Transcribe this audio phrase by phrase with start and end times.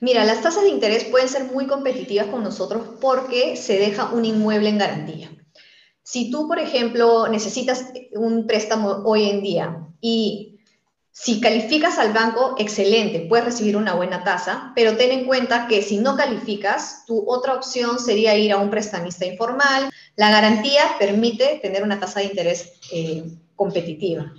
[0.00, 4.24] Mira, las tasas de interés pueden ser muy competitivas con nosotros porque se deja un
[4.24, 5.30] inmueble en garantía.
[6.02, 10.50] Si tú, por ejemplo, necesitas un préstamo hoy en día y
[11.12, 15.82] si calificas al banco, excelente, puedes recibir una buena tasa, pero ten en cuenta que
[15.82, 19.90] si no calificas, tu otra opción sería ir a un prestamista informal.
[20.16, 23.24] La garantía permite tener una tasa de interés eh,
[23.54, 24.32] competitiva.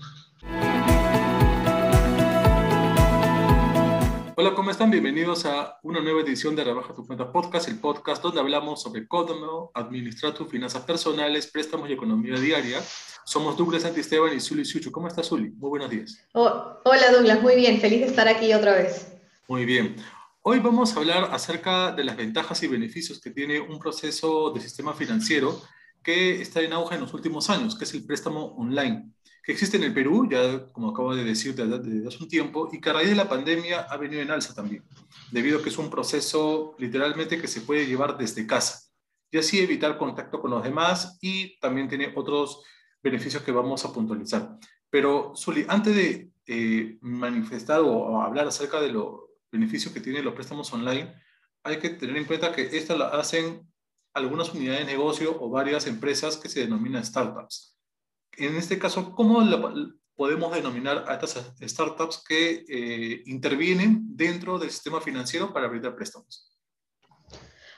[4.43, 4.89] Hola, ¿cómo están?
[4.89, 9.07] Bienvenidos a una nueva edición de Rebaja tu Cuenta Podcast, el podcast donde hablamos sobre
[9.07, 12.81] cómo administrar tus finanzas personales, préstamos y economía diaria.
[13.23, 14.91] Somos Douglas Santisteban y Zuli Sucho.
[14.91, 15.51] ¿Cómo estás, Zuli?
[15.51, 16.25] Muy buenos días.
[16.33, 17.39] Oh, hola, Douglas.
[17.43, 17.79] Muy bien.
[17.79, 19.13] Feliz de estar aquí otra vez.
[19.47, 19.95] Muy bien.
[20.41, 24.59] Hoy vamos a hablar acerca de las ventajas y beneficios que tiene un proceso de
[24.59, 25.61] sistema financiero
[26.03, 29.11] que está en auge en los últimos años, que es el préstamo online
[29.43, 32.79] que existe en el Perú, ya como acabo de decir desde hace un tiempo, y
[32.79, 34.83] que a raíz de la pandemia ha venido en alza también,
[35.31, 38.79] debido a que es un proceso literalmente que se puede llevar desde casa,
[39.31, 42.63] y así evitar contacto con los demás y también tiene otros
[43.01, 44.57] beneficios que vamos a puntualizar.
[44.89, 50.33] Pero, Zuli, antes de eh, manifestar o hablar acerca de los beneficios que tienen los
[50.33, 51.13] préstamos online,
[51.63, 53.70] hay que tener en cuenta que estas la hacen
[54.13, 57.71] algunas unidades de negocio o varias empresas que se denominan startups
[58.37, 59.41] en este caso, ¿cómo
[60.15, 66.49] podemos denominar a estas startups que eh, intervienen dentro del sistema financiero para brindar préstamos?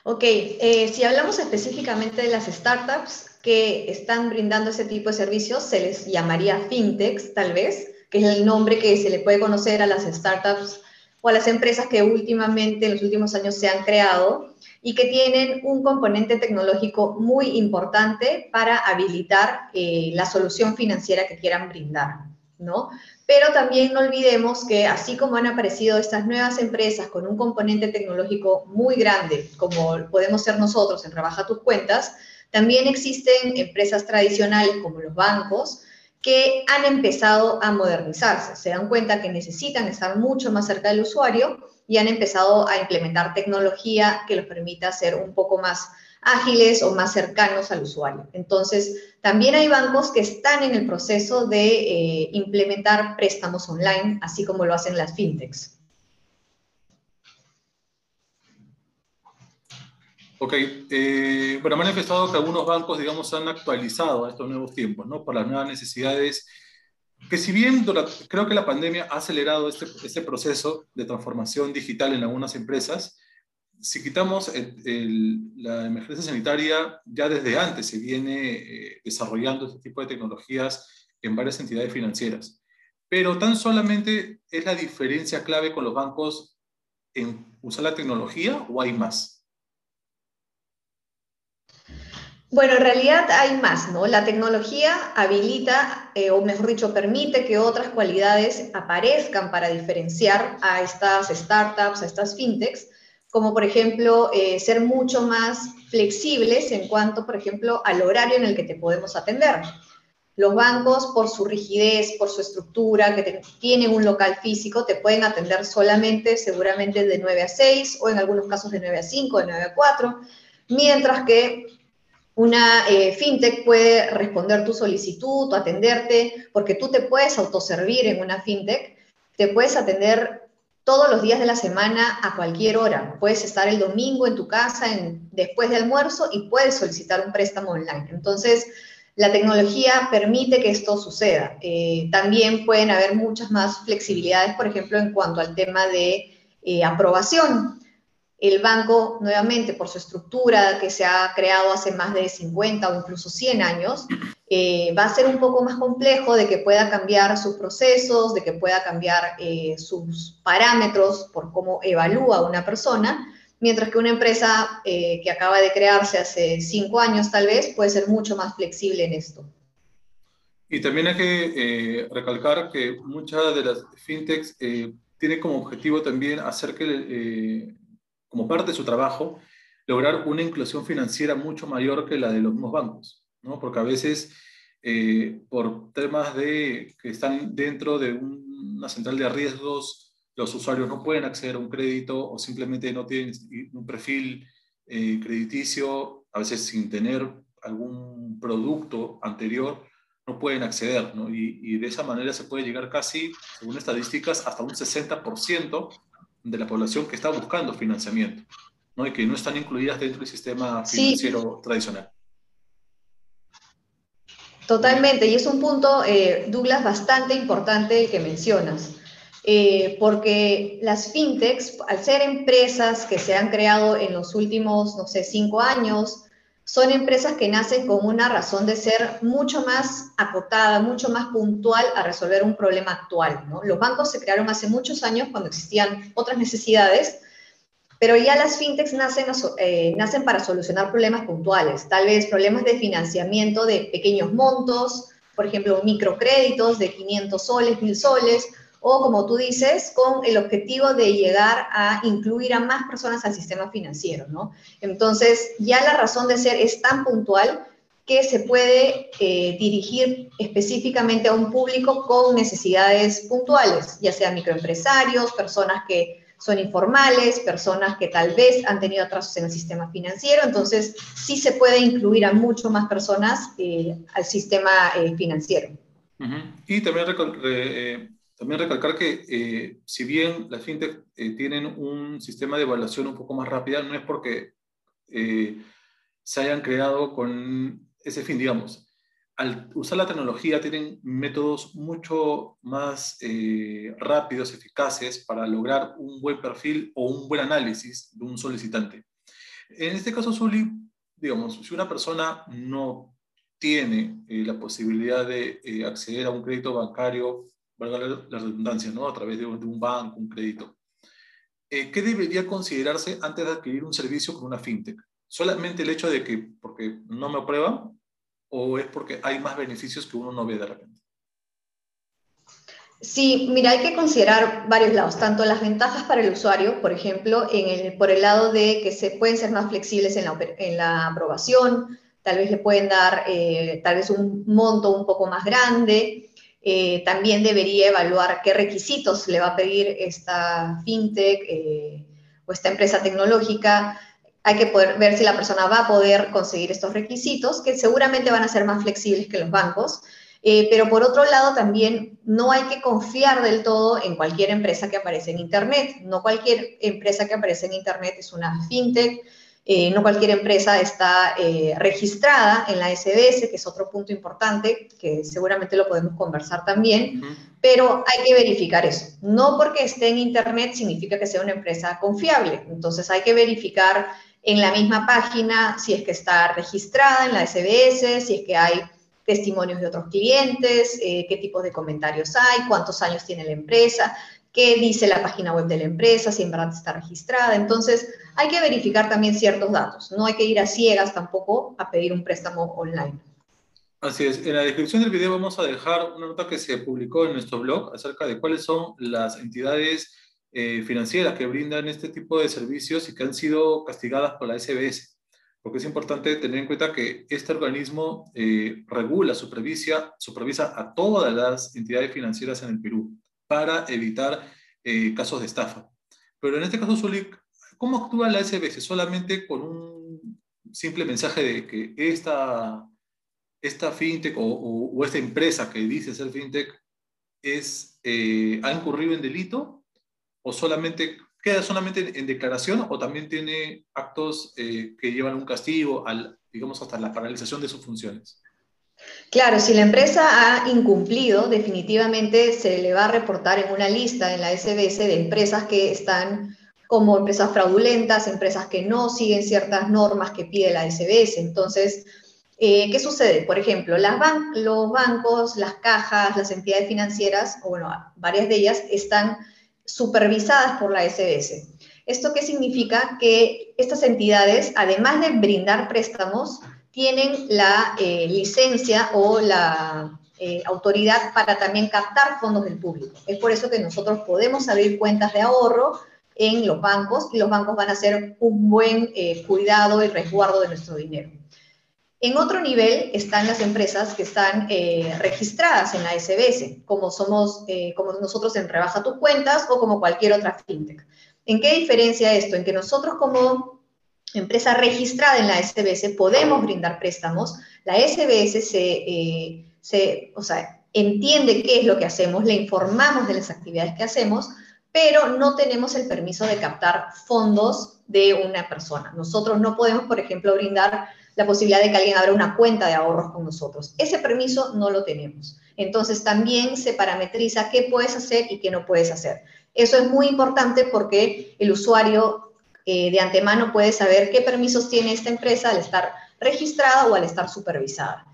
[0.04, 5.62] Ok, eh, si hablamos específicamente de las startups que están brindando ese tipo de servicios,
[5.62, 9.80] se les llamaría fintechs, tal vez, que es el nombre que se le puede conocer
[9.80, 10.80] a las startups
[11.22, 14.53] o a las empresas que últimamente, en los últimos años, se han creado
[14.86, 21.38] y que tienen un componente tecnológico muy importante para habilitar eh, la solución financiera que
[21.38, 22.26] quieran brindar,
[22.58, 22.90] ¿no?
[23.24, 27.88] Pero también no olvidemos que así como han aparecido estas nuevas empresas con un componente
[27.88, 32.16] tecnológico muy grande, como podemos ser nosotros en Rebaja tus cuentas,
[32.50, 35.80] también existen empresas tradicionales como los bancos
[36.24, 38.56] que han empezado a modernizarse.
[38.56, 42.78] Se dan cuenta que necesitan estar mucho más cerca del usuario y han empezado a
[42.78, 45.90] implementar tecnología que los permita ser un poco más
[46.22, 48.26] ágiles o más cercanos al usuario.
[48.32, 54.46] Entonces, también hay bancos que están en el proceso de eh, implementar préstamos online, así
[54.46, 55.73] como lo hacen las fintechs.
[60.38, 60.52] Ok,
[60.90, 65.24] eh, bueno, han manifestado que algunos bancos, digamos, han actualizado a estos nuevos tiempos, ¿no?
[65.24, 66.46] Por las nuevas necesidades
[67.30, 67.86] que si bien
[68.28, 73.18] creo que la pandemia ha acelerado este, este, proceso de transformación digital en algunas empresas,
[73.80, 74.50] si quitamos
[75.56, 81.36] la emergencia sanitaria, ya desde antes se viene eh, desarrollando este tipo de tecnologías en
[81.36, 82.62] varias entidades financieras.
[83.08, 86.58] Pero tan solamente es la diferencia clave con los bancos
[87.14, 89.33] en usar la tecnología o hay más?
[92.54, 94.06] Bueno, en realidad hay más, ¿no?
[94.06, 100.80] La tecnología habilita, eh, o mejor dicho, permite que otras cualidades aparezcan para diferenciar a
[100.80, 102.86] estas startups, a estas fintechs,
[103.28, 108.44] como por ejemplo eh, ser mucho más flexibles en cuanto, por ejemplo, al horario en
[108.44, 109.62] el que te podemos atender.
[110.36, 115.24] Los bancos, por su rigidez, por su estructura, que tienen un local físico, te pueden
[115.24, 119.38] atender solamente seguramente de 9 a 6 o en algunos casos de 9 a 5,
[119.38, 120.20] de 9 a 4,
[120.68, 121.66] mientras que
[122.36, 128.42] una eh, fintech puede responder tu solicitud atenderte, porque tú te puedes autoservir en una
[128.42, 128.96] fintech,
[129.36, 130.42] te puedes atender
[130.82, 133.16] todos los días de la semana a cualquier hora.
[133.18, 134.86] Puedes estar el domingo en tu casa
[135.32, 138.08] después de almuerzo y puedes solicitar un préstamo online.
[138.10, 138.66] Entonces,
[139.16, 141.56] la tecnología permite que esto suceda.
[141.62, 146.84] Eh, también pueden haber muchas más flexibilidades, por ejemplo, en cuanto al tema de eh,
[146.84, 147.80] aprobación.
[148.38, 152.98] El banco, nuevamente, por su estructura que se ha creado hace más de 50 o
[152.98, 154.06] incluso 100 años,
[154.50, 158.42] eh, va a ser un poco más complejo de que pueda cambiar sus procesos, de
[158.42, 163.26] que pueda cambiar eh, sus parámetros por cómo evalúa una persona,
[163.60, 167.90] mientras que una empresa eh, que acaba de crearse hace 5 años tal vez puede
[167.90, 169.44] ser mucho más flexible en esto.
[170.68, 176.74] Y también hay que recalcar que muchas de las fintechs tienen como objetivo también hacer
[176.74, 177.74] que
[178.34, 179.38] como parte de su trabajo,
[179.86, 183.60] lograr una inclusión financiera mucho mayor que la de los mismos bancos, ¿no?
[183.60, 184.34] Porque a veces,
[184.82, 191.00] eh, por temas de que están dentro de una central de riesgos, los usuarios no
[191.00, 193.32] pueden acceder a un crédito o simplemente no tienen
[193.72, 194.44] un perfil
[194.86, 197.30] eh, crediticio, a veces sin tener
[197.62, 199.80] algún producto anterior,
[200.26, 201.30] no pueden acceder, ¿no?
[201.30, 205.88] Y, y, de esa manera se puede llegar casi, según estadísticas, hasta un 60%
[206.44, 208.42] de la población que está buscando financiamiento,
[208.94, 209.06] ¿no?
[209.06, 212.10] y que no están incluidas dentro del sistema financiero tradicional.
[214.66, 218.92] Totalmente, y es un punto, eh, Douglas, bastante importante que mencionas,
[219.42, 225.06] eh, porque las fintechs, al ser empresas que se han creado en los últimos, no
[225.06, 226.24] sé, cinco años,
[226.64, 231.84] son empresas que nacen con una razón de ser mucho más acotada, mucho más puntual
[231.94, 233.44] a resolver un problema actual.
[233.64, 237.18] Los bancos se crearon hace muchos años cuando existían otras necesidades,
[238.00, 239.26] pero ya las fintechs nacen,
[239.58, 245.46] eh, nacen para solucionar problemas puntuales, tal vez problemas de financiamiento de pequeños montos, por
[245.46, 248.48] ejemplo, microcréditos de 500 soles, 1000 soles,
[248.86, 253.32] o como tú dices, con el objetivo de llegar a incluir a más personas al
[253.32, 254.52] sistema financiero, ¿no?
[254.82, 257.66] Entonces, ya la razón de ser es tan puntual
[258.04, 265.32] que se puede eh, dirigir específicamente a un público con necesidades puntuales, ya sea microempresarios,
[265.32, 270.42] personas que son informales, personas que tal vez han tenido atrasos en el sistema financiero,
[270.44, 275.70] entonces sí se puede incluir a mucho más personas eh, al sistema eh, financiero.
[276.66, 277.06] Y también
[278.44, 283.14] también recalcar que eh, si bien las fintech eh, tienen un sistema de evaluación un
[283.14, 284.52] poco más rápida, no es porque
[285.08, 285.62] eh,
[286.22, 288.86] se hayan creado con ese fin, digamos.
[289.36, 293.18] Al usar la tecnología tienen métodos mucho más
[293.96, 299.06] rápidos, eficaces para lograr un buen perfil o un buen análisis de un solicitante.
[299.70, 300.70] En este caso, Zuli,
[301.16, 303.16] digamos, si una persona no
[303.58, 309.08] tiene la posibilidad de acceder a un crédito bancario valga la redundancia, ¿no?
[309.08, 310.76] a través de, un banco, un crédito.
[311.70, 314.96] Eh, ¿Qué debería considerarse antes de adquirir un servicio con una fintech?
[315.26, 317.98] ¿Solamente el hecho de que porque no me aprueban
[318.50, 321.00] o es porque hay más beneficios que uno no ve de repente?
[323.00, 327.46] Sí, mira, hay que considerar varios lados, tanto las ventajas para el usuario, por ejemplo,
[327.52, 330.76] en el, por el lado de que se pueden ser más flexibles en la, en
[330.78, 335.44] la aprobación, tal vez le pueden dar eh, tal vez un monto un poco más
[335.44, 336.30] grande,
[336.66, 342.06] eh, también debería evaluar qué requisitos le va a pedir esta fintech eh,
[342.46, 344.00] o esta empresa tecnológica.
[344.42, 348.30] Hay que poder ver si la persona va a poder conseguir estos requisitos, que seguramente
[348.30, 350.00] van a ser más flexibles que los bancos.
[350.42, 354.88] Eh, pero por otro lado, también no hay que confiar del todo en cualquier empresa
[354.88, 355.96] que aparece en Internet.
[356.02, 359.22] No cualquier empresa que aparece en Internet es una fintech
[359.66, 364.88] eh, no cualquier empresa está eh, registrada en la SBS, que es otro punto importante,
[364.98, 367.22] que seguramente lo podemos conversar también,
[367.62, 369.16] pero hay que verificar eso.
[369.22, 372.62] No porque esté en Internet significa que sea una empresa confiable.
[372.68, 374.08] Entonces hay que verificar
[374.42, 378.56] en la misma página si es que está registrada en la SBS, si es que
[378.56, 378.82] hay
[379.24, 384.14] testimonios de otros clientes, eh, qué tipos de comentarios hay, cuántos años tiene la empresa
[384.54, 387.56] qué dice la página web de la empresa, si en verdad está registrada.
[387.56, 390.12] Entonces, hay que verificar también ciertos datos.
[390.12, 393.18] No hay que ir a ciegas tampoco a pedir un préstamo online.
[394.00, 394.46] Así es.
[394.46, 397.58] En la descripción del video vamos a dejar una nota que se publicó en nuestro
[397.58, 400.14] blog acerca de cuáles son las entidades
[400.52, 404.58] eh, financieras que brindan este tipo de servicios y que han sido castigadas por la
[404.58, 405.18] SBS.
[405.62, 411.32] Porque es importante tener en cuenta que este organismo eh, regula, supervisa, supervisa a todas
[411.32, 413.18] las entidades financieras en el Perú
[413.54, 414.52] para evitar
[414.82, 415.88] eh, casos de estafa.
[416.40, 417.08] Pero en este caso,
[417.78, 418.82] ¿cómo actúa la SBS?
[418.82, 422.84] ¿Solamente con un simple mensaje de que esta,
[423.62, 426.68] esta fintech o, esta empresa que dice ser fintech
[427.42, 429.84] es, eh, ha incurrido en delito?
[430.42, 436.08] ¿O solamente queda solamente en declaración o también tiene actos eh, que llevan un castigo,
[436.08, 438.42] al, digamos, hasta la paralización de sus funciones?
[439.30, 444.32] Claro, si la empresa ha incumplido, definitivamente se le va a reportar en una lista
[444.32, 446.56] en la SBS de empresas que están
[446.86, 451.38] como empresas fraudulentas, empresas que no siguen ciertas normas que pide la SBS.
[451.38, 452.04] Entonces,
[452.58, 453.42] eh, ¿qué sucede?
[453.42, 454.20] Por ejemplo, las
[454.54, 459.36] los bancos, las cajas, las entidades financieras, o bueno, varias de ellas están
[459.84, 461.74] supervisadas por la SBS.
[462.06, 463.16] ¿Esto qué significa?
[463.18, 466.60] Que estas entidades, además de brindar préstamos,
[466.94, 473.18] tienen la eh, licencia o la eh, autoridad para también captar fondos del público.
[473.26, 475.98] Es por eso que nosotros podemos abrir cuentas de ahorro
[476.36, 480.60] en los bancos y los bancos van a hacer un buen eh, cuidado y resguardo
[480.60, 481.30] de nuestro dinero.
[482.20, 484.66] En otro nivel están las empresas que están
[485.18, 490.32] registradas en la SBS, como somos como nosotros en Rebaja tus cuentas o como cualquier
[490.32, 491.06] otra fintech.
[491.44, 492.56] ¿En qué diferencia esto?
[492.56, 493.73] En que nosotros como
[494.38, 497.58] empresa registrada en la SBS podemos brindar préstamos.
[497.84, 503.34] La SBS se, eh, o sea, entiende qué es lo que hacemos, le informamos de
[503.34, 504.48] las actividades que hacemos,
[504.92, 509.12] pero no tenemos el permiso de captar fondos de una persona.
[509.16, 512.94] Nosotros no podemos, por ejemplo, brindar la posibilidad de que alguien abra una cuenta de
[512.94, 513.94] ahorros con nosotros.
[513.98, 515.58] Ese permiso no lo tenemos.
[515.76, 519.42] Entonces también se parametriza qué puedes hacer y qué no puedes hacer.
[519.74, 522.53] Eso es muy importante porque el usuario
[522.86, 527.24] eh, de antemano puede saber qué permisos tiene esta empresa al estar registrada o al
[527.24, 528.26] estar supervisada.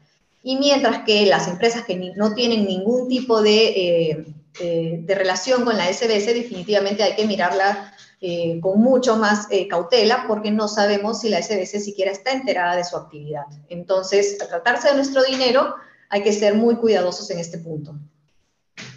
[0.42, 4.25] Y mientras que las empresas que no tienen ningún tipo de, eh,
[4.59, 7.95] eh, de, relación con la SBS, definitivamente hay que mirarla
[8.61, 12.95] con mucho más cautela porque no sabemos si la SBS siquiera está enterada de su
[12.95, 13.47] actividad.
[13.71, 15.75] Entonces, al tratarse de nuestro dinero,
[16.11, 17.95] hay que ser muy cuidadosos en este punto.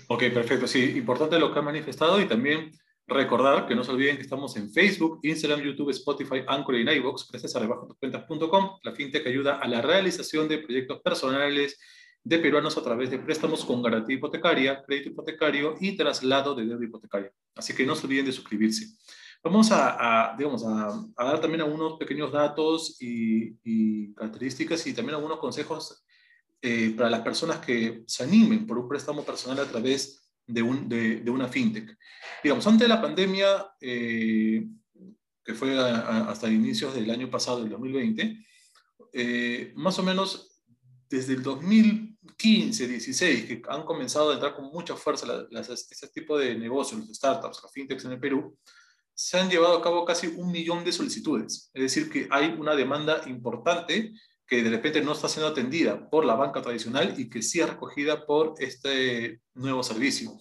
[0.08, 0.68] Ok, perfecto.
[0.68, 2.74] Sí, importante lo que ha manifestado y también
[3.08, 7.28] recordar que no se olviden que estamos en Facebook, Instagram, YouTube, Spotify, Anchor y iVoox,
[7.30, 11.80] gracias a rebajotoscuentas.com, la fintech ayuda a la realización de proyectos personales
[12.24, 16.86] de peruanos a través de préstamos con garantía hipotecaria, crédito hipotecario y traslado de deuda
[16.86, 17.32] hipotecaria.
[17.56, 18.88] Así que no se olviden de suscribirse.
[19.44, 25.38] Vamos a, digamos, a, dar también algunos pequeños datos y, y características y también algunos
[25.40, 26.06] consejos
[26.62, 30.90] eh, para las personas que se animen por un préstamo personal a través de, un,
[30.90, 31.98] de, una fintech.
[32.44, 34.66] Digamos, antes de la pandemia, eh,
[35.44, 38.38] que fue hasta inicios del año pasado, del 2020,
[39.14, 40.62] eh, más o menos
[41.10, 46.38] desde el 2015, 16, que han comenzado a entrar con mucha fuerza las, este tipo
[46.38, 48.58] de negocios, los startups, las fintechs en el Perú,
[49.14, 51.70] se han llevado a cabo casi un millón de solicitudes.
[51.74, 54.14] Es decir, que hay una demanda importante
[54.48, 57.70] que de repente no está siendo atendida por la banca tradicional y que sí es
[57.70, 60.38] recogida por este nuevo servicio.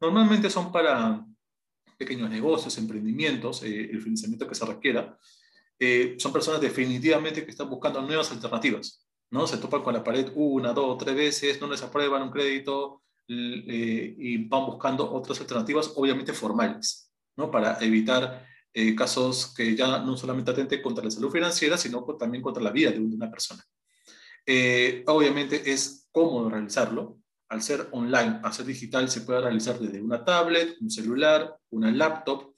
[0.00, 1.24] Normalmente son para
[1.96, 5.16] pequeños negocios, emprendimientos, eh, el financiamiento que se requiera.
[5.78, 9.46] Eh, son personas definitivamente que están buscando nuevas alternativas, ¿no?
[9.46, 14.14] Se topan con la pared una, dos, tres veces, no les aprueban un crédito eh,
[14.18, 17.50] y van buscando otras alternativas, obviamente formales, ¿no?
[17.50, 22.42] Para evitar eh, casos que ya no solamente atenten contra la salud financiera, sino también
[22.42, 23.62] contra la vida de una persona.
[24.46, 27.18] Eh, obviamente es cómodo realizarlo.
[27.50, 31.90] Al ser online, al ser digital, se puede realizar desde una tablet, un celular, una
[31.90, 32.54] laptop.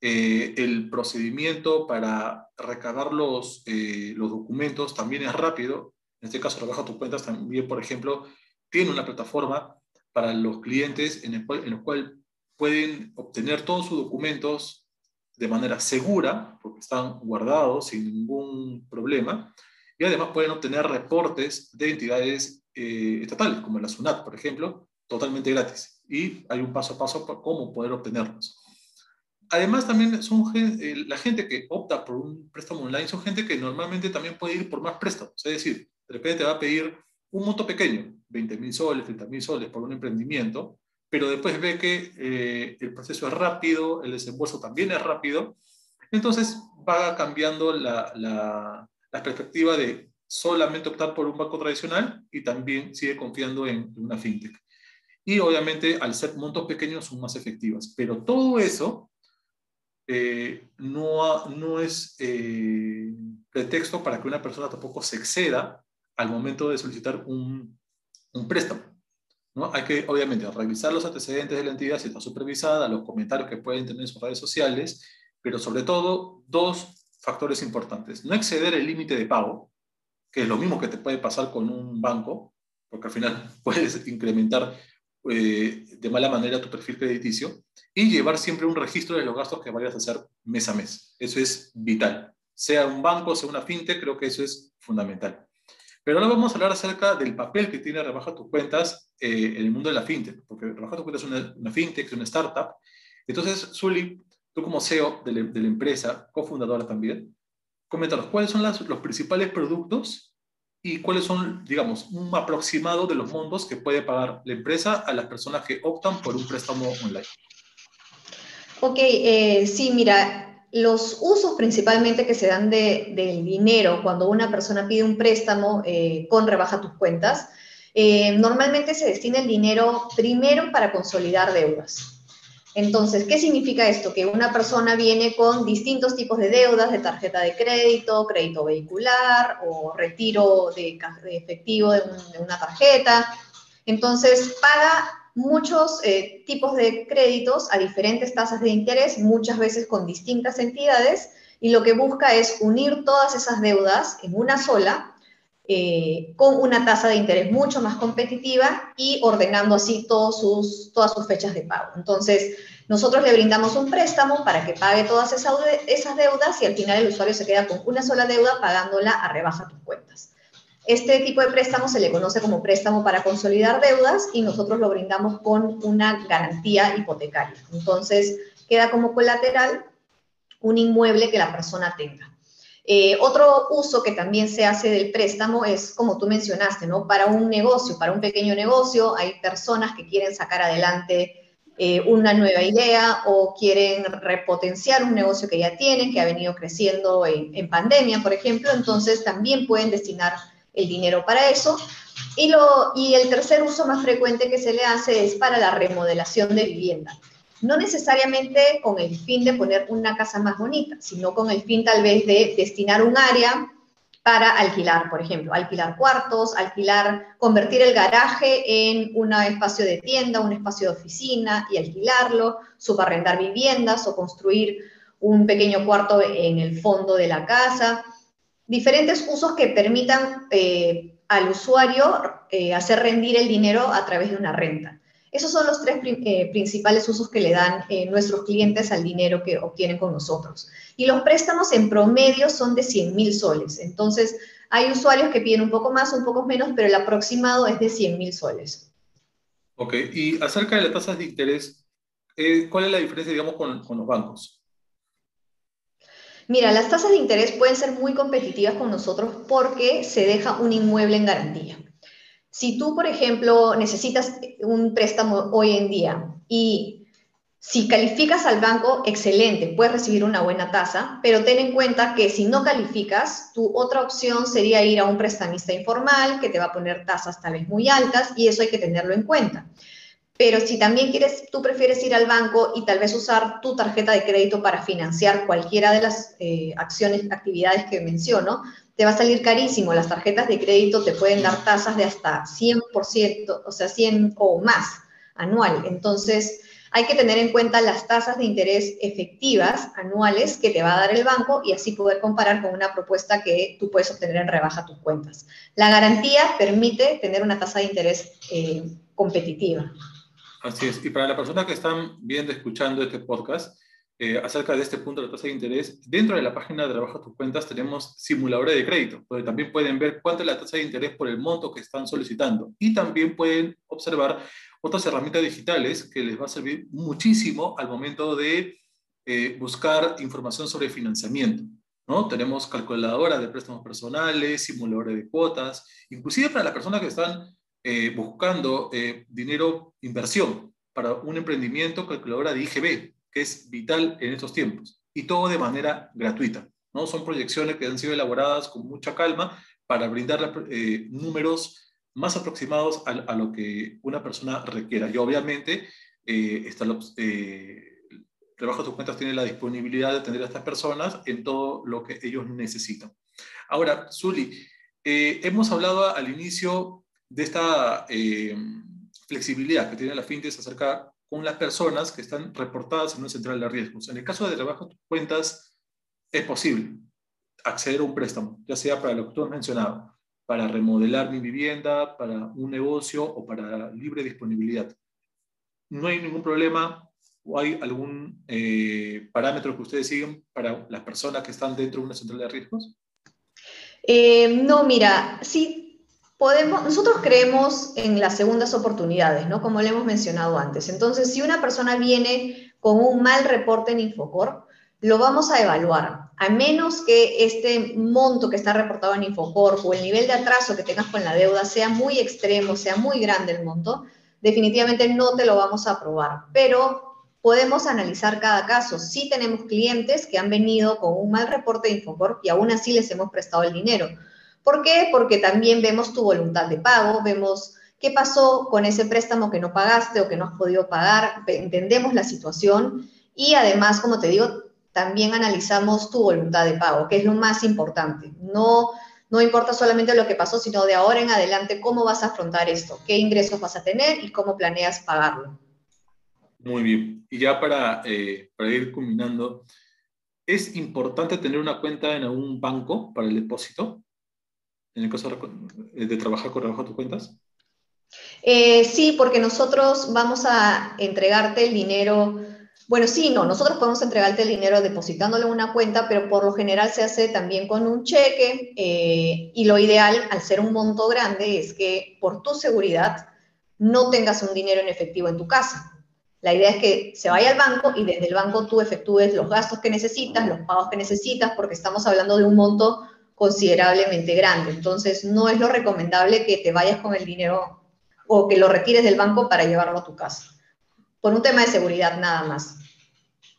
[0.00, 5.92] Eh, el procedimiento para recargar los, los documentos también es rápido.
[6.22, 8.26] En este caso, Trabaja tus cuentas también, por ejemplo,
[8.70, 9.76] tiene una plataforma
[10.12, 12.18] para los clientes en el cual, en cual
[12.56, 14.87] pueden obtener todos sus documentos
[15.38, 19.54] de manera segura, porque están guardados sin ningún problema,
[19.96, 25.50] y además pueden obtener reportes de entidades eh, estatales, como la SUNAT, por ejemplo, totalmente
[25.50, 26.02] gratis.
[26.08, 28.56] Y hay un paso a paso para cómo poder obtenerlos.
[29.50, 33.56] Además, también son eh, la gente que opta por un préstamo online son gente que
[33.56, 35.34] normalmente también puede ir por más préstamos.
[35.44, 36.96] Es decir, de repente va a pedir
[37.30, 40.78] un monto pequeño, 20 mil soles, 30 mil soles por un emprendimiento,
[41.10, 45.56] pero después ve que eh, el proceso es rápido, el desembolso también es rápido,
[46.10, 48.88] entonces va cambiando la, la,
[49.22, 54.56] perspectiva de solamente optar por un banco tradicional y también sigue confiando en, una fintech.
[55.24, 59.10] Y obviamente al ser montos pequeños son más efectivas, pero todo eso
[60.06, 63.12] eh, no, no es eh,
[63.50, 65.84] pretexto para que una persona tampoco se exceda
[66.16, 67.78] al momento de solicitar un,
[68.32, 68.97] un préstamo.
[69.72, 73.56] Hay que, obviamente, revisar los antecedentes de la entidad, si está supervisada, los comentarios que
[73.56, 75.04] pueden tener en sus redes sociales,
[75.40, 78.24] pero sobre todo dos factores importantes.
[78.24, 79.70] No exceder el límite de pago,
[80.30, 82.54] que es lo mismo que te puede pasar con un banco,
[82.88, 84.76] porque al final puedes incrementar
[85.30, 89.60] eh, de mala manera tu perfil crediticio, y llevar siempre un registro de los gastos
[89.60, 91.16] que vayas a hacer mes a mes.
[91.18, 92.32] Eso es vital.
[92.54, 95.46] Sea un banco, sea una fintech, creo que eso es fundamental.
[96.04, 99.64] Pero ahora vamos a hablar acerca del papel que tiene Rebaja tus cuentas eh, en
[99.64, 102.24] el mundo de la fintech, porque Rebaja tus cuentas es una, una fintech, es una
[102.24, 102.76] startup.
[103.26, 104.22] Entonces, Zuli,
[104.52, 107.34] tú como CEO de la, empresa, cofundadora también,
[107.88, 110.34] coméntanos cuáles son los principales productos
[110.82, 115.12] y cuáles son, digamos, un aproximado de los montos que puede pagar la empresa a
[115.12, 117.26] las personas que optan por un préstamo online.
[118.80, 124.86] Ok, eh, sí, mira, los usos principalmente que se dan del dinero cuando una persona
[124.86, 127.48] pide un préstamo eh, con rebaja tus cuentas,
[127.94, 132.14] eh, normalmente se destina el dinero primero para consolidar deudas.
[132.74, 134.14] Entonces, ¿qué significa esto?
[134.14, 139.58] Que una persona viene con distintos tipos de deudas, de tarjeta de crédito, crédito vehicular
[139.66, 140.98] o retiro de,
[141.30, 143.34] efectivo de una tarjeta.
[143.84, 150.04] Entonces, paga muchos eh, tipos de créditos a diferentes tasas de interés, muchas veces con
[150.06, 151.30] distintas entidades,
[151.60, 155.14] y lo que busca es unir todas esas deudas en una sola,
[155.70, 161.12] eh, con una tasa de interés mucho más competitiva y ordenando así todos sus, todas
[161.12, 161.92] sus fechas de pago.
[161.94, 162.56] Entonces,
[162.88, 167.08] Nosotros le brindamos un préstamo para que pague todas esas deudas y al final el
[167.08, 170.30] usuario se queda con una sola deuda pagándola a rebaja tus cuentas.
[170.86, 174.88] Este tipo de préstamo se le conoce como préstamo para consolidar deudas y nosotros lo
[174.88, 177.62] brindamos con una garantía hipotecaria.
[177.74, 178.38] Entonces,
[178.70, 179.84] queda como colateral
[180.62, 182.34] un inmueble que la persona tenga.
[182.90, 187.06] Eh, otro uso que también se hace del préstamo es, como tú mencionaste, ¿no?
[187.06, 192.32] Para un negocio, para un pequeño negocio, hay personas que quieren sacar adelante eh, una
[192.32, 197.68] nueva idea o quieren repotenciar un negocio que ya tienen, que ha venido creciendo en,
[197.68, 200.32] pandemia, por ejemplo, entonces también pueden destinar
[200.72, 201.76] el dinero para eso.
[202.36, 205.72] Y, lo, y el tercer uso más frecuente que se le hace es para la
[205.72, 207.18] remodelación de vivienda.
[207.60, 211.84] No necesariamente con el fin de poner una casa más bonita, sino con el fin
[211.84, 213.70] tal vez de destinar un área
[214.22, 220.40] para alquilar, por ejemplo, alquilar cuartos, alquilar, convertir el garaje en un espacio de tienda,
[220.40, 224.78] un espacio de oficina y alquilarlo, subarrendar viviendas o construir
[225.20, 228.04] un pequeño cuarto en el fondo de la casa
[228.68, 234.36] diferentes usos que permitan eh, al usuario eh, hacer rendir el dinero a través de
[234.36, 235.00] una renta.
[235.30, 239.58] Esos son los tres eh, principales usos que le dan nuestros clientes al dinero que
[239.58, 240.68] obtienen con nosotros.
[240.96, 243.78] Y los préstamos en promedio son de 100 mil soles.
[243.78, 244.36] Entonces,
[244.70, 247.88] hay usuarios que piden un poco más, un poco menos, pero el aproximado es de
[247.88, 248.90] 100 mil soles.
[249.76, 251.84] Ok, y acerca de las tasas de interés,
[252.70, 254.58] ¿cuál es la diferencia, digamos, con, con los bancos?
[256.48, 260.72] Mira, las tasas de interés pueden ser muy competitivas con nosotros porque se deja un
[260.72, 261.78] inmueble en garantía.
[262.58, 267.06] Si tú, por ejemplo, necesitas un préstamo hoy en día y
[267.60, 272.28] si calificas al banco, excelente, puedes recibir una buena tasa, pero ten en cuenta que
[272.28, 276.64] si no calificas, tu otra opción sería ir a un prestamista informal que te va
[276.64, 279.64] a poner tasas tal vez muy altas y eso hay que tenerlo en cuenta.
[280.38, 284.12] Pero si también quieres, tú prefieres ir al banco y tal vez usar tu tarjeta
[284.12, 288.62] de crédito para financiar cualquiera de las eh, acciones, actividades que menciono,
[288.94, 289.92] te va a salir carísimo.
[289.92, 294.60] Las tarjetas de crédito te pueden dar tasas de hasta 100%, o sea, 100 o
[294.60, 295.00] más
[295.34, 295.84] anual.
[295.88, 296.60] Entonces,
[296.92, 301.00] hay que tener en cuenta las tasas de interés efectivas anuales que te va a
[301.00, 304.46] dar el banco y así poder comparar con una propuesta que tú puedes obtener en
[304.46, 305.46] rebaja tus cuentas.
[305.74, 308.84] La garantía permite tener una tasa de interés eh,
[309.16, 309.92] competitiva.
[310.62, 311.04] Así es.
[311.04, 313.78] Y para las personas que están viendo, escuchando este podcast,
[314.20, 316.92] eh, acerca de este punto de la tasa de interés, dentro de la página de
[316.92, 320.76] Trabaja tus cuentas tenemos simuladores de crédito, donde también pueden ver cuánto es la tasa
[320.76, 322.72] de interés por el monto que están solicitando.
[322.80, 324.44] Y también pueden observar
[324.80, 328.76] otras herramientas digitales que les va a servir muchísimo al momento de
[329.24, 331.62] eh, buscar información sobre financiamiento.
[332.08, 332.26] ¿no?
[332.26, 338.10] Tenemos calculadora de préstamos personales, simuladores de cuotas, inclusive para las personas que están eh,
[338.10, 344.52] buscando eh, dinero, inversión para un emprendimiento, calculadora de IGB, que es vital en estos
[344.52, 346.68] tiempos, y todo de manera gratuita.
[346.92, 347.06] ¿no?
[347.06, 353.04] Son proyecciones que han sido elaboradas con mucha calma para brindar eh, números más aproximados
[353.06, 355.08] a, lo que una persona requiera.
[355.08, 355.88] Y obviamente,
[356.26, 356.84] está
[358.56, 362.18] Trabajo tus cuentas tiene la disponibilidad de atender a estas personas en todo lo que
[362.22, 363.12] ellos necesitan.
[363.68, 364.66] Ahora, Zuli,
[365.04, 368.56] hemos hablado al inicio de esta eh,
[369.26, 373.60] flexibilidad que tiene la FinTech acerca con las personas que están reportadas en una central
[373.60, 374.08] de riesgos.
[374.08, 375.76] En el caso de trabajo de cuentas,
[376.32, 376.98] es posible
[377.64, 381.40] acceder a un préstamo, ya sea para lo que tú has mencionado, para remodelar mi
[381.40, 384.94] vivienda, para un negocio o para libre disponibilidad.
[385.90, 387.06] No hay ningún problema
[387.44, 392.06] o hay algún eh, parámetro que ustedes siguen para las personas que están dentro de
[392.06, 392.94] una central de riesgos?
[394.02, 395.87] Eh, no, mira, sí
[396.38, 399.60] Podemos, nosotros creemos en las segundas oportunidades, ¿no?
[399.60, 400.88] Como le hemos mencionado antes.
[400.88, 404.64] Entonces, si una persona viene con un mal reporte en Infocor,
[405.00, 406.30] lo vamos a evaluar.
[406.36, 410.76] A menos que este monto que está reportado en Infocor o el nivel de atraso
[410.76, 414.04] que tengas con la deuda sea muy extremo, sea muy grande el monto,
[414.40, 416.44] definitivamente no te lo vamos a aprobar.
[416.52, 419.00] Pero podemos analizar cada caso.
[419.00, 422.92] Sí tenemos clientes que han venido con un mal reporte de Infocor y aún así
[422.92, 424.08] les hemos prestado el dinero.
[424.62, 425.08] ¿Por qué?
[425.10, 429.72] Porque también vemos tu voluntad de pago, vemos qué pasó con ese préstamo que no
[429.72, 434.64] pagaste o que no has podido pagar, entendemos la situación y además, como te digo,
[434.92, 438.32] también analizamos tu voluntad de pago, que es lo más importante.
[438.40, 438.90] No,
[439.30, 442.68] no importa solamente lo que pasó, sino de ahora en adelante cómo vas a afrontar
[442.68, 445.58] esto, qué ingresos vas a tener y cómo planeas pagarlo.
[446.60, 447.26] Muy bien.
[447.30, 449.64] Y ya para, eh, para ir culminando,
[450.46, 454.02] ¿es importante tener una cuenta en algún banco para el depósito?
[454.98, 455.30] En el caso
[455.92, 457.36] de trabajar con trabajo tus cuentas?
[458.42, 462.40] Eh, sí, porque nosotros vamos a entregarte el dinero
[462.88, 466.52] Bueno, sí, no, nosotros podemos entregarte el dinero depositándolo en una cuenta, pero por lo
[466.52, 471.06] general se hace también con un cheque eh, y lo ideal, al ser un monto
[471.06, 473.28] grande, es que por tu seguridad
[473.78, 475.92] no tengas un dinero en efectivo en tu casa.
[476.40, 479.48] La idea es que se vaya al banco y desde el banco tú efectúes los
[479.48, 483.07] gastos que necesitas, los pagos que necesitas, porque estamos hablando de un monto
[483.38, 484.72] considerablemente grande.
[484.72, 487.80] Entonces, no es lo recomendable que te vayas con el dinero
[488.26, 490.50] o que lo retires del banco para llevarlo a tu casa.
[491.20, 492.76] Por un tema de seguridad nada más.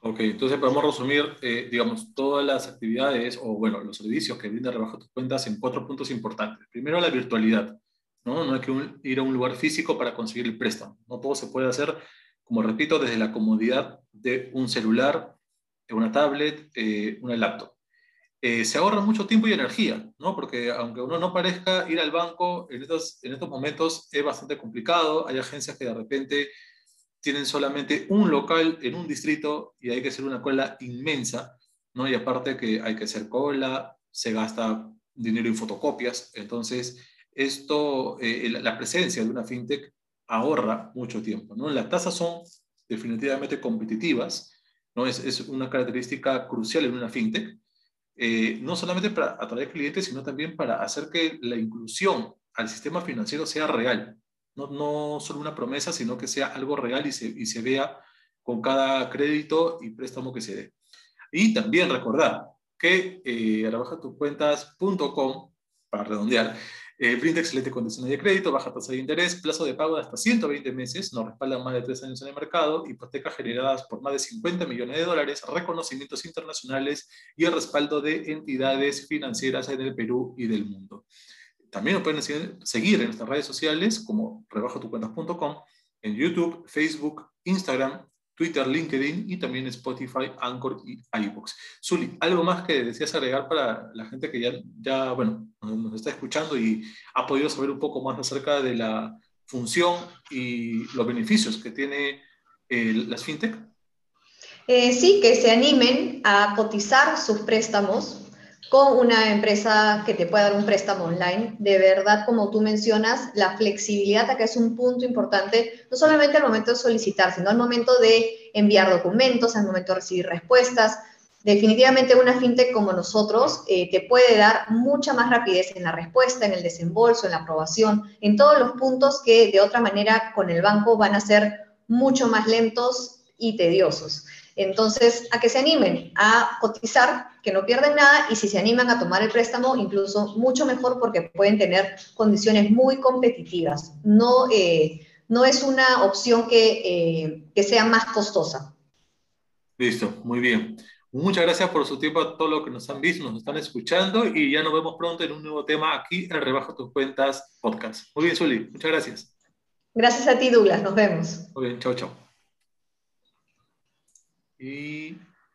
[0.02, 4.72] Ok, entonces podemos resumir, eh, digamos, todas las actividades o, bueno, los servicios que brinda
[4.72, 6.68] Rebaja tus cuentas en cuatro puntos importantes.
[6.72, 7.78] Primero, la virtualidad.
[8.24, 8.72] No, no hay que
[9.04, 10.98] ir a un lugar físico para conseguir el préstamo.
[11.08, 11.98] No todo se puede hacer,
[12.44, 15.36] como repito, desde la comodidad de un celular,
[15.89, 17.74] una tablet, eh, una laptop.
[18.41, 20.34] Eh, se ahorra mucho tiempo y energía, ¿no?
[20.34, 24.58] Porque aunque uno no parezca ir al banco, en estos, en estos momentos es bastante
[24.58, 25.28] complicado.
[25.28, 26.49] Hay agencias que de repente
[27.19, 31.58] tienen solamente un local en un distrito y hay que hacer una cola inmensa,
[31.93, 32.08] ¿no?
[32.08, 36.97] Y aparte que hay que hacer cola, se gasta dinero en fotocopias, entonces
[37.34, 39.93] esto, eh, la presencia de una fintech
[40.28, 41.69] ahorra mucho tiempo, ¿no?
[41.69, 42.41] Las tasas son
[42.88, 44.54] definitivamente competitivas,
[44.95, 45.06] ¿no?
[45.06, 47.60] Es, es una característica crucial en una fintech,
[48.21, 52.99] eh, no solamente para atraer clientes, sino también para hacer que la inclusión al sistema
[52.99, 54.17] financiero sea real,
[54.58, 57.97] no, solo una promesa, sino que sea algo real y se, vea
[58.43, 60.73] con cada crédito y préstamo que se dé.
[61.32, 65.53] Y también recordar que eh, rebajatucuentas.com,
[65.89, 66.58] para redondear,
[67.01, 70.17] eh, brinda excelente condiciones de crédito, baja tasa de interés, plazo de pago de hasta
[70.17, 74.12] 120 meses, nos respaldan más de 3 años en el mercado, hipotecas generadas por más
[74.12, 79.95] de 50 millones de dólares, reconocimientos internacionales y el respaldo de entidades financieras en el
[79.95, 81.05] Perú y del mundo.
[81.69, 85.55] También nos pueden seguir en nuestras redes sociales como rebajatucuentas.com,
[86.01, 88.05] en YouTube, Facebook, Instagram,
[88.39, 91.58] Twitter, LinkedIn y también Spotify, Anchor y iBox.
[91.84, 96.12] Zuli, ¿algo más que deseas agregar para la gente que ya, ya bueno, nos está
[96.12, 96.82] escuchando y
[97.15, 99.13] ha podido saber un poco más acerca de la
[99.45, 99.93] función
[100.30, 102.21] y los beneficios que tiene
[102.69, 103.58] eh, las fintech?
[104.67, 108.29] Eh, sí, que se animen a cotizar sus préstamos
[108.69, 111.56] con una empresa que te pueda dar un préstamo online.
[111.60, 116.43] De verdad, como tú mencionas, la flexibilidad acá es un punto importante, no solamente al
[116.43, 121.00] momento de solicitar, sino al momento de enviar documentos, al momento de recibir respuestas.
[121.43, 126.45] Definitivamente una fintech como nosotros eh, te puede dar mucha más rapidez en la respuesta,
[126.45, 130.50] en el desembolso, en la aprobación, en todos los puntos que de otra manera con
[130.50, 134.26] el banco van a ser mucho más lentos y tediosos.
[134.60, 138.89] Entonces, a que se animen a cotizar, que no pierden nada, y si se animan
[138.89, 143.93] a tomar el préstamo, incluso mucho mejor porque pueden tener condiciones muy competitivas.
[144.04, 148.76] No, eh, no es una opción que, eh, que sea más costosa.
[149.78, 150.76] Listo, muy bien.
[151.13, 154.26] Muchas gracias por su tiempo a todos los que nos han visto, nos están escuchando
[154.26, 158.10] y ya nos vemos pronto en un nuevo tema aquí en Rebaja tus Cuentas Podcast.
[158.13, 159.34] Muy bien, Zuli, muchas gracias.
[159.93, 161.48] Gracias a ti, Douglas, nos vemos.
[161.56, 162.18] Muy bien, chao, chao.
[164.60, 165.15] 一